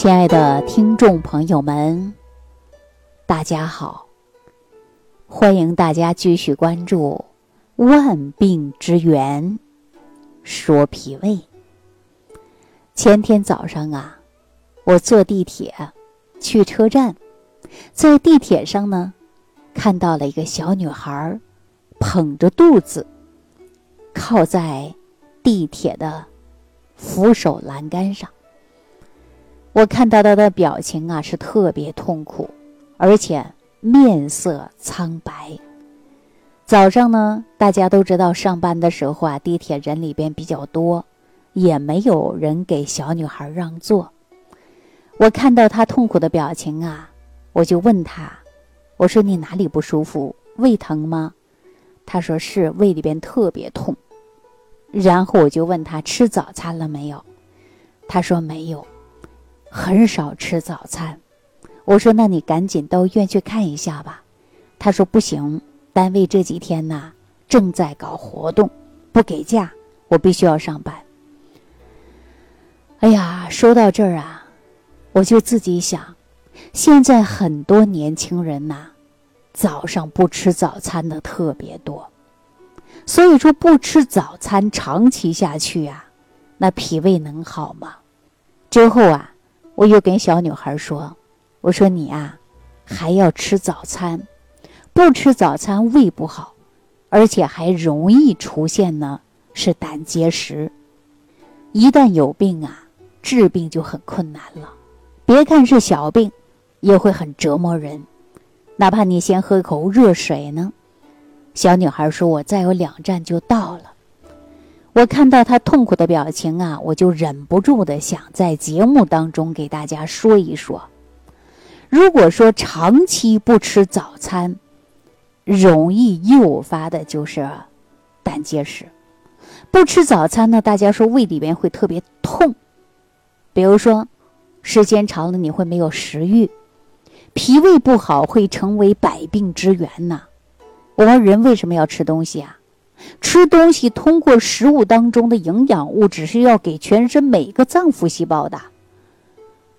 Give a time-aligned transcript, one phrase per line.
[0.00, 2.14] 亲爱的听众朋友们，
[3.26, 4.06] 大家好！
[5.26, 7.22] 欢迎大家继续关注
[7.84, 9.44] 《万病之源》，
[10.42, 11.38] 说脾胃。
[12.94, 14.18] 前天早上啊，
[14.84, 15.74] 我坐地铁
[16.40, 17.14] 去车站，
[17.92, 19.12] 在地铁上呢，
[19.74, 21.38] 看到了一个小女孩
[21.98, 23.06] 捧着肚子，
[24.14, 24.94] 靠在
[25.42, 26.24] 地铁的
[26.96, 28.30] 扶手栏杆上。
[29.72, 32.50] 我看到他的表情啊，是特别痛苦，
[32.96, 33.44] 而且
[33.80, 35.56] 面色苍白。
[36.66, 41.04] 早上呢，大家都知道上班的时候啊，地铁人里边比较多，
[41.52, 44.10] 也没有人给小女孩让座。
[45.18, 47.08] 我看到她痛苦的表情啊，
[47.52, 48.32] 我就问她
[48.98, 50.34] ：“我说你哪里不舒服？
[50.56, 51.32] 胃疼吗？”
[52.04, 53.96] 她说是胃里边特别痛。
[54.90, 57.24] 然后我就问她吃早餐了没有？
[58.08, 58.84] 她说没有。
[59.72, 61.20] 很少吃早餐，
[61.84, 64.22] 我说那你赶紧到医院去看一下吧。
[64.80, 67.12] 他说不行，单位这几天呢
[67.48, 68.68] 正在搞活动，
[69.12, 69.72] 不给假，
[70.08, 70.92] 我必须要上班。
[72.98, 74.44] 哎呀，说到这儿啊，
[75.12, 76.16] 我就自己想，
[76.72, 78.88] 现在很多年轻人呐，
[79.52, 82.10] 早上不吃早餐的特别多，
[83.06, 86.06] 所以说不吃早餐长期下去啊，
[86.58, 87.94] 那脾胃能好吗？
[88.68, 89.32] 之后啊。
[89.80, 91.16] 我又跟小女孩说
[91.62, 92.38] ：“我说你啊，
[92.84, 94.20] 还要吃早餐，
[94.92, 96.52] 不吃早餐胃不好，
[97.08, 99.18] 而且还容易出现呢
[99.54, 100.70] 是胆结石。
[101.72, 102.84] 一旦有病啊，
[103.22, 104.68] 治病就很困难了。
[105.24, 106.30] 别看是小病，
[106.80, 108.04] 也会很折磨人。
[108.76, 110.70] 哪怕你先喝口热水呢。”
[111.54, 113.84] 小女孩说：“我再有两站就到了。”
[115.00, 120.82] 我看到他痛苦的表情啊，我就忍不住的想在节目当中给大家说一说。
[121.88, 124.56] 如果说长期不吃早餐，
[125.42, 127.48] 容易诱发的就是
[128.22, 128.84] 胆结石。
[129.70, 132.54] 不吃早餐呢，大家说胃里边会特别痛，
[133.54, 134.06] 比如说
[134.60, 136.50] 时间长了你会没有食欲，
[137.32, 140.24] 脾胃不好会成为百病之源呐。
[140.94, 142.58] 我们人为什么要吃东西啊？
[143.20, 148.60] 吃东西通过食物当中的营养物质是要给全身每一个脏腑细胞的。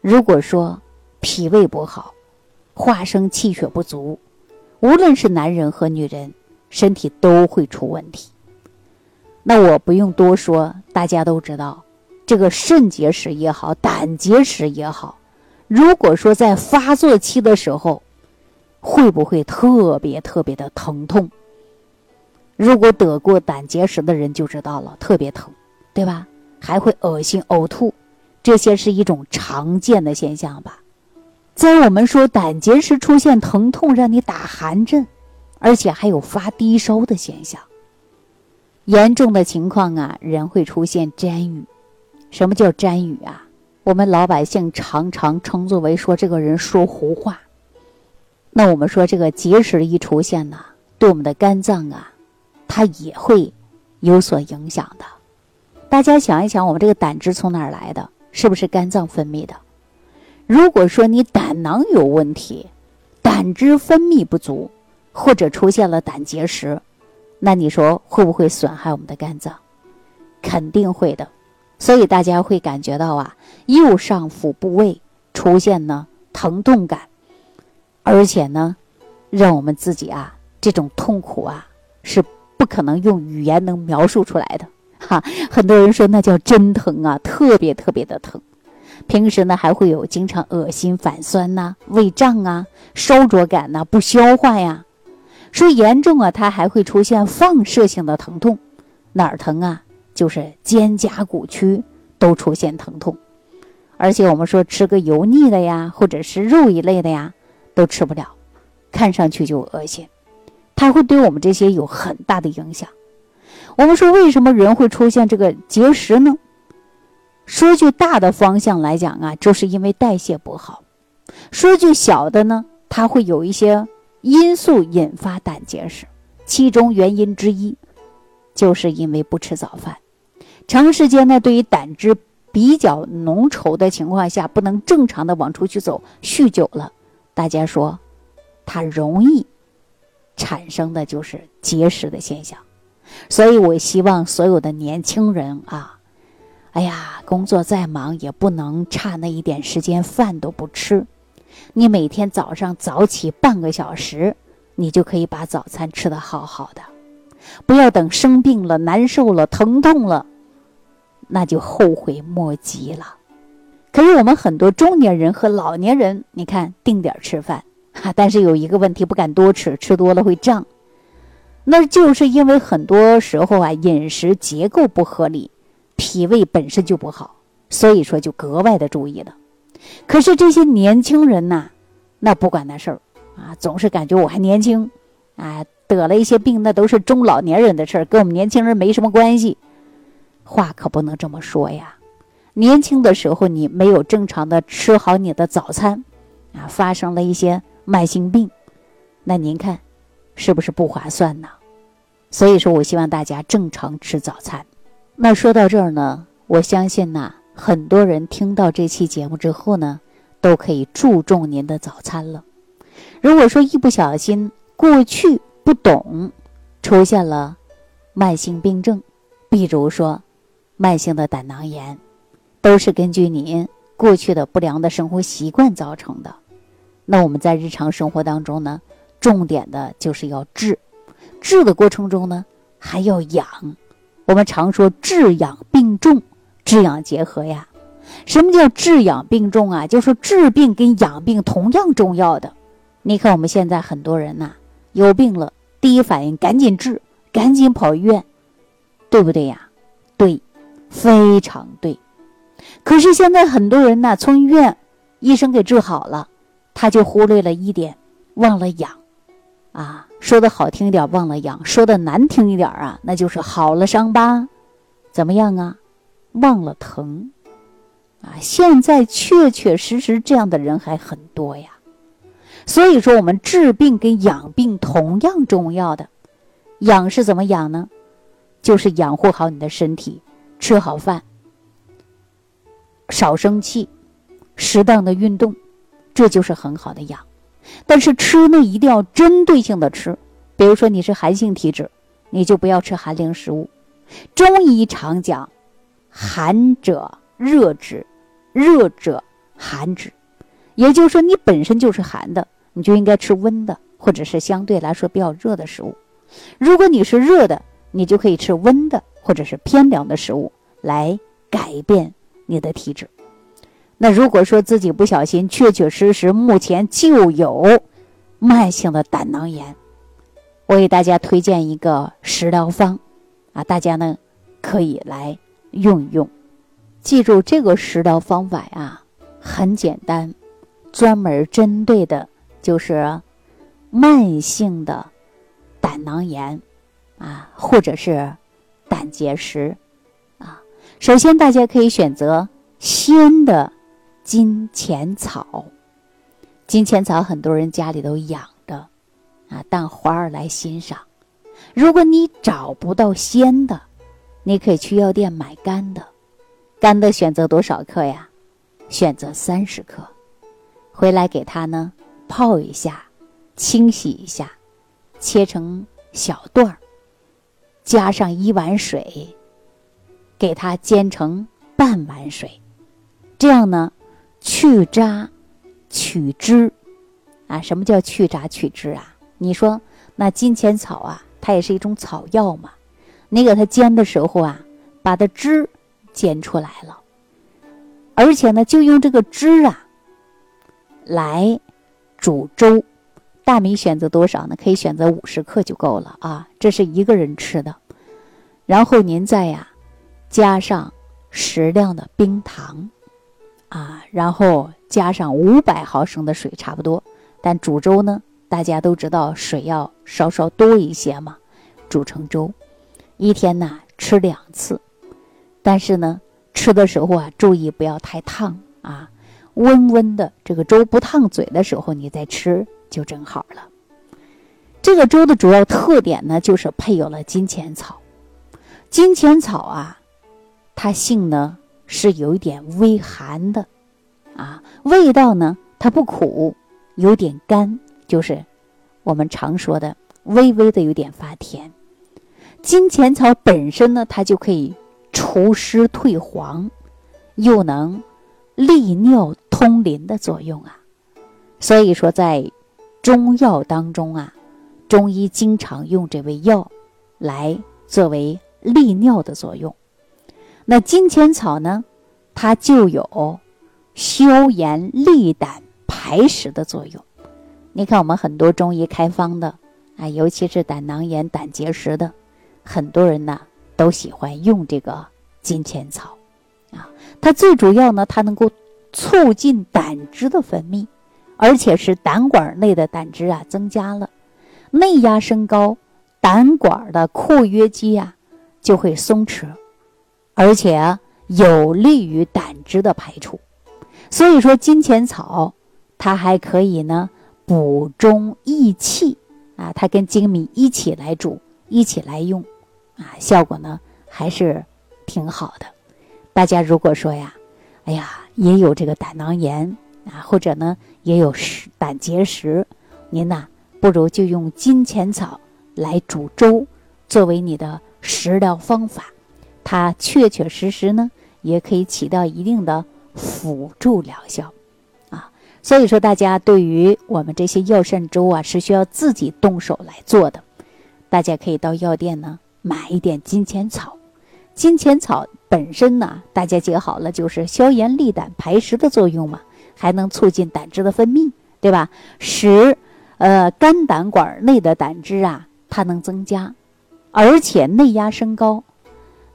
[0.02, 0.82] 如果说
[1.20, 2.14] 脾胃不好，
[2.74, 4.20] 化生气血不足，
[4.80, 6.34] 无论是男人和女人，
[6.70, 8.30] 身体都会出问题。
[9.44, 11.84] 那我不用多说，大家都知道，
[12.26, 15.18] 这个肾结石也好，胆结石也好，
[15.68, 18.02] 如果说在发作期的时候，
[18.80, 21.30] 会不会特别特别的疼痛？
[22.64, 25.52] 如果得过胆结石的人就知道了，特别疼，
[25.96, 26.28] 对吧？
[26.60, 27.92] 还会恶心、呕吐，
[28.44, 30.78] 这些是一种常见的现象吧。
[31.56, 35.08] 在我们说胆结石出现疼痛，让你打寒震，
[35.58, 37.60] 而且还有发低烧的现象。
[38.86, 41.64] 严重的情况啊，人会出现沾语。
[42.30, 43.44] 什么叫沾语啊？
[43.82, 47.42] 我们老百姓常常称作为说这个人说胡话。
[48.52, 50.60] 那我们说这个结石一出现呢，
[51.00, 52.11] 对我们的肝脏啊。
[52.74, 53.52] 它也会
[54.00, 55.04] 有所影响的。
[55.90, 58.10] 大家想一想，我们这个胆汁从哪儿来的？
[58.32, 59.54] 是不是肝脏分泌的？
[60.48, 62.68] 如果说你胆囊有问题，
[63.22, 64.72] 胆汁分泌不足，
[65.12, 66.82] 或者出现了胆结石，
[67.40, 69.54] 那你说会不会损害我们的肝脏？
[70.42, 71.28] 肯定会的。
[71.78, 75.02] 所以大家会感觉到啊，右上腹部位
[75.34, 77.02] 出现呢疼痛感，
[78.04, 78.78] 而且呢，
[79.30, 81.68] 让我们自己啊这种痛苦啊
[82.04, 82.24] 是。
[82.62, 84.68] 不可能用语言能描述出来的，
[85.00, 85.24] 哈！
[85.50, 88.40] 很多人说那叫真疼啊，特别特别的疼。
[89.08, 94.86] 平时呢还会有经常恶心、反酸呐、胃胀啊、烧灼感呐、不消化呀。
[95.52, 98.60] 说严重啊，它还会出现放射性的疼痛，
[99.14, 99.82] 哪儿疼啊？
[100.14, 101.82] 就是肩胛骨区
[102.20, 103.18] 都出现疼痛。
[103.98, 107.34] 而且我们说吃个油腻的呀，或者是肉一类的呀，
[107.74, 108.28] 都吃不了，
[108.92, 110.08] 看上去就恶心。
[110.82, 112.90] 它会对我们这些有很大的影响。
[113.78, 116.34] 我们说，为什么人会出现这个结石呢？
[117.46, 120.82] 说句大的方向来讲啊，就是因为代谢不好；
[121.52, 123.88] 说句小的呢，它会有一些
[124.22, 126.08] 因素引发胆结石。
[126.48, 127.78] 其中原因之一，
[128.56, 129.98] 就是因为不吃早饭，
[130.68, 132.18] 长时间呢，对于胆汁
[132.52, 136.92] 比较浓稠的情况下，不能正常的往出去走，酗酒了，
[137.36, 138.00] 大家说，
[138.66, 139.46] 它容易。
[140.42, 142.58] 产生的就是结石的现象，
[143.30, 146.00] 所以我希望所有的年轻人啊，
[146.72, 151.06] 哎呀，工作再忙也不能差那一点时间饭都不吃。
[151.74, 154.36] 你每天早上早起半个小时，
[154.74, 156.82] 你就可以把早餐吃得好好的。
[157.68, 160.26] 不要等生病了、难受了、疼痛了，
[161.28, 163.16] 那就后悔莫及了。
[163.92, 170.66] 可是我们很多中年人和老年人，你看定点吃饭，哈，但是有一个问题，不敢多吃，吃多了会胀。
[171.64, 175.52] 那就是因为很多时候啊，饮食结构不合理，
[175.96, 177.36] 脾胃本身就不好，
[177.70, 179.36] 所以说就格外的注意了。
[180.08, 181.70] 可是这些年轻人呐，
[182.20, 183.02] 那不管那事儿
[183.36, 184.90] 啊，总是感觉我还年轻，
[185.36, 189.58] 啊，得了一些病，那都是中老年人的事儿，跟我们年轻人没什么关系。
[190.44, 191.96] 话可不能这么说呀。
[192.54, 196.04] 年轻的时候你没有正常的吃好你的早餐，
[196.54, 198.50] 啊，发生了一些慢性病，
[199.24, 199.80] 那您看，
[200.36, 201.48] 是不是不划算呢？
[202.30, 204.66] 所以说我希望大家正常吃早餐。
[205.16, 207.36] 那说到这儿呢，我相信呐。
[207.54, 210.00] 很多人听到这期节目之后呢，
[210.40, 212.44] 都可以注重您的早餐了。
[213.22, 216.32] 如果说一不小心过去不懂，
[216.82, 217.58] 出现了
[218.14, 219.04] 慢性病症，
[219.50, 220.24] 比如说
[220.78, 222.00] 慢性的胆囊炎，
[222.62, 223.68] 都是根据您
[223.98, 226.34] 过去的不良的生活习惯造成的。
[227.06, 228.82] 那我们在日常生活当中呢，
[229.20, 230.78] 重点的就是要治，
[231.40, 232.46] 治的过程中呢
[232.80, 233.46] 还要养。
[234.26, 236.22] 我们常说治养并重。
[236.64, 237.68] 治养结合呀，
[238.26, 239.88] 什么叫治养并重啊？
[239.88, 242.54] 就是治病跟养病同样重要的。
[243.02, 244.52] 你看我们现在很多人呐，
[244.94, 245.52] 有病了，
[245.82, 247.02] 第一反应赶紧治，
[247.34, 248.24] 赶紧跑医院，
[249.10, 249.70] 对不对呀？
[250.16, 250.40] 对，
[250.90, 252.00] 非常对。
[252.84, 254.78] 可是现在很多人呢，从医院
[255.20, 256.30] 医生给治好了，
[256.74, 257.98] 他就忽略了一点，
[258.36, 258.92] 忘了养。
[259.72, 264.48] 啊，说的好听一点，忘了养；说的难听一点啊，那就是好了伤疤，
[265.12, 265.78] 怎么样啊？
[266.34, 267.32] 忘了疼，
[268.22, 268.36] 啊！
[268.42, 271.70] 现在确确实实这样的人还很多呀。
[272.66, 276.10] 所以说，我们治病跟养病同样重要的。
[276.80, 277.90] 养是怎么养呢？
[278.62, 280.22] 就是养护好你的身体，
[280.60, 281.24] 吃好饭，
[283.10, 283.90] 少生气，
[284.56, 285.56] 适当的运动，
[286.22, 287.20] 这就是很好的养。
[287.88, 290.16] 但是吃呢，一定要针对性的吃。
[290.56, 291.90] 比如说你是寒性体质，
[292.30, 293.68] 你就不要吃寒凉食物。
[294.36, 295.50] 中医常讲。
[296.14, 298.06] 寒者热之，
[298.54, 299.24] 热者
[299.58, 300.12] 寒之，
[300.76, 305.96] 也就是说，你本身就是寒的，你就应该吃温的，或者是相对来说比较热的食物。
[306.60, 307.60] 如果你是热的，
[307.92, 310.52] 你就可以吃温的，或者是偏凉的食物
[310.82, 311.18] 来
[311.50, 312.14] 改变
[312.46, 313.10] 你的体质。
[314.04, 317.80] 那如果说自己不小心，确确实实目前就有
[318.40, 319.76] 慢性的胆囊炎，
[320.66, 322.98] 我给大家推荐一个食疗方，
[323.54, 324.18] 啊，大家呢
[324.60, 325.38] 可以来。
[325.70, 326.28] 用一用，
[327.02, 329.02] 记住这个食疗方法呀，
[329.40, 330.34] 很简单，
[330.92, 332.28] 专门针对的
[332.62, 333.22] 就是
[333.90, 335.06] 慢性的
[335.80, 336.62] 胆囊炎
[337.20, 338.34] 啊，或者是
[338.90, 339.78] 胆结石
[340.40, 340.62] 啊。
[341.00, 342.50] 首先，大家可以选择
[342.80, 343.72] 鲜的
[344.32, 345.66] 金钱草，
[346.66, 348.78] 金钱草很多人家里都养着
[349.50, 350.98] 啊，当花儿来欣赏。
[351.74, 353.82] 如果你找不到鲜的，
[354.44, 356.08] 你可以去药店买干的，
[356.80, 358.30] 干的选择多少克呀？
[358.88, 360.02] 选择三十克，
[360.94, 361.92] 回来给它呢
[362.30, 363.04] 泡一下，
[363.58, 364.50] 清洗一下，
[365.20, 366.78] 切成小段儿，
[367.84, 369.36] 加上一碗水，
[370.40, 371.46] 给它煎成
[371.76, 372.62] 半碗水，
[373.38, 373.92] 这样呢
[374.42, 375.30] 去渣
[375.90, 376.70] 取汁
[377.48, 377.62] 啊？
[377.62, 379.16] 什么叫去渣取汁啊？
[379.38, 379.80] 你说
[380.18, 382.72] 那金钱草啊，它也是一种草药嘛？
[383.30, 384.60] 你给它煎的时候啊，
[385.02, 385.70] 把它汁
[386.12, 387.00] 煎出来了，
[388.16, 389.86] 而且呢，就用这个汁啊
[391.06, 391.58] 来
[392.18, 392.84] 煮粥。
[393.44, 394.56] 大米选择多少呢？
[394.62, 397.76] 可以选择五十克就够了啊，这是一个人吃的。
[398.66, 399.68] 然后您再呀
[400.30, 400.94] 加上
[401.32, 402.90] 适量的冰糖
[403.72, 407.02] 啊，然后加上五百毫升的水，差不多。
[407.42, 411.38] 但煮粥呢，大家都知道水要稍稍多一些嘛，
[411.88, 412.52] 煮成粥。
[413.16, 414.82] 一天呢吃两次，
[415.62, 416.20] 但是呢
[416.54, 419.10] 吃的时候啊注意不要太烫啊，
[419.54, 423.70] 温温的这个粥不烫嘴的时候你再吃就正好了。
[424.82, 428.02] 这个粥的主要特点呢就是配有了金钱草，
[428.90, 430.00] 金钱草啊，
[430.76, 431.58] 它性呢
[431.94, 433.68] 是有一点微寒的，
[434.38, 436.56] 啊味道呢它不苦，
[436.96, 438.46] 有点干，就是
[439.04, 441.70] 我们常说的微微的有点发甜。
[442.62, 444.74] 金钱草本身呢，它就可以
[445.12, 446.72] 除湿退黄，
[447.36, 448.02] 又能
[448.56, 450.80] 利尿通淋的作用啊。
[451.60, 452.50] 所以说，在
[453.02, 454.34] 中药当中啊，
[454.88, 456.72] 中医经常用这味药
[457.18, 459.76] 来作为利尿的作用。
[460.66, 461.84] 那金钱草呢，
[462.34, 463.40] 它就有
[463.96, 467.04] 消炎利胆排石的作用。
[467.74, 469.56] 你看，我们很多中医开方的
[469.98, 472.12] 啊，尤其是胆囊炎、胆结石的，
[472.64, 473.42] 很多人呢
[473.76, 475.06] 都喜欢用这个
[475.42, 476.16] 金钱草
[476.72, 476.90] 啊。
[477.20, 478.50] 它最主要呢，它能够
[478.94, 480.88] 促进胆汁的分泌。
[481.38, 484.12] 而且是胆管内的胆汁啊增加了，
[484.70, 485.76] 内压升高，
[486.20, 488.16] 胆管的括约肌啊
[488.62, 489.48] 就会松弛，
[490.34, 493.40] 而且啊有利于胆汁的排出。
[494.10, 495.54] 所以说金钱草
[495.98, 497.10] 它还可以呢
[497.46, 499.18] 补中益气
[499.56, 502.44] 啊，它跟粳米一起来煮，一起来用
[502.98, 504.64] 啊，效果呢还是
[505.06, 505.66] 挺好的。
[506.34, 507.34] 大家如果说呀，
[507.86, 509.78] 哎呀也有这个胆囊炎。
[510.04, 512.66] 啊，或者呢，也有湿胆结石，
[513.12, 513.48] 您呐，
[513.80, 515.40] 不如就用金钱草
[515.76, 516.66] 来煮粥，
[517.08, 519.06] 作为你的食疗方法，
[519.64, 522.84] 它确确实实呢，也可以起到一定的
[523.16, 524.54] 辅助疗效，
[525.10, 530.44] 啊，所以说大家对于我们这些药膳粥啊，是需要自己动手来做的，
[531.10, 533.98] 大家可以到药店呢买一点金钱草，
[534.54, 539.42] 金钱草本身呢，大家记好了，就是消炎利胆排湿的作用嘛。
[539.74, 541.90] 还能促进胆汁的分泌，对吧？
[542.20, 542.78] 使
[543.18, 546.54] 呃肝胆管内的胆汁啊，它能增加，
[547.10, 548.64] 而且内压升高，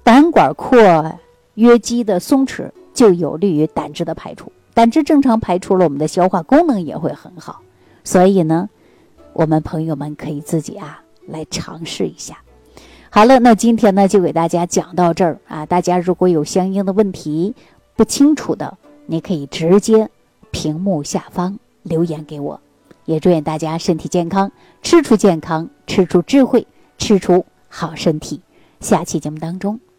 [0.06, 1.18] 胆管括
[1.54, 4.52] 约肌的松弛，就有利于胆汁的排出。
[4.72, 7.60] 胆汁正常排出了，我们的消化功能也会很好。
[8.04, 8.68] 所以呢，
[9.32, 12.38] 我们朋友们可以自己啊来尝试一下。
[13.10, 15.66] 好了，那今天呢就给大家讲到这儿啊。
[15.66, 17.52] 大家如果有相应的问题
[17.96, 20.08] 不清楚的，你可以直接。
[20.52, 22.60] 屏幕下方留言给我，
[23.06, 26.64] 也祝愿大家身体健康，吃出健康，吃出智慧，
[26.96, 28.40] 吃出好身体。
[28.80, 29.80] 下期节目当中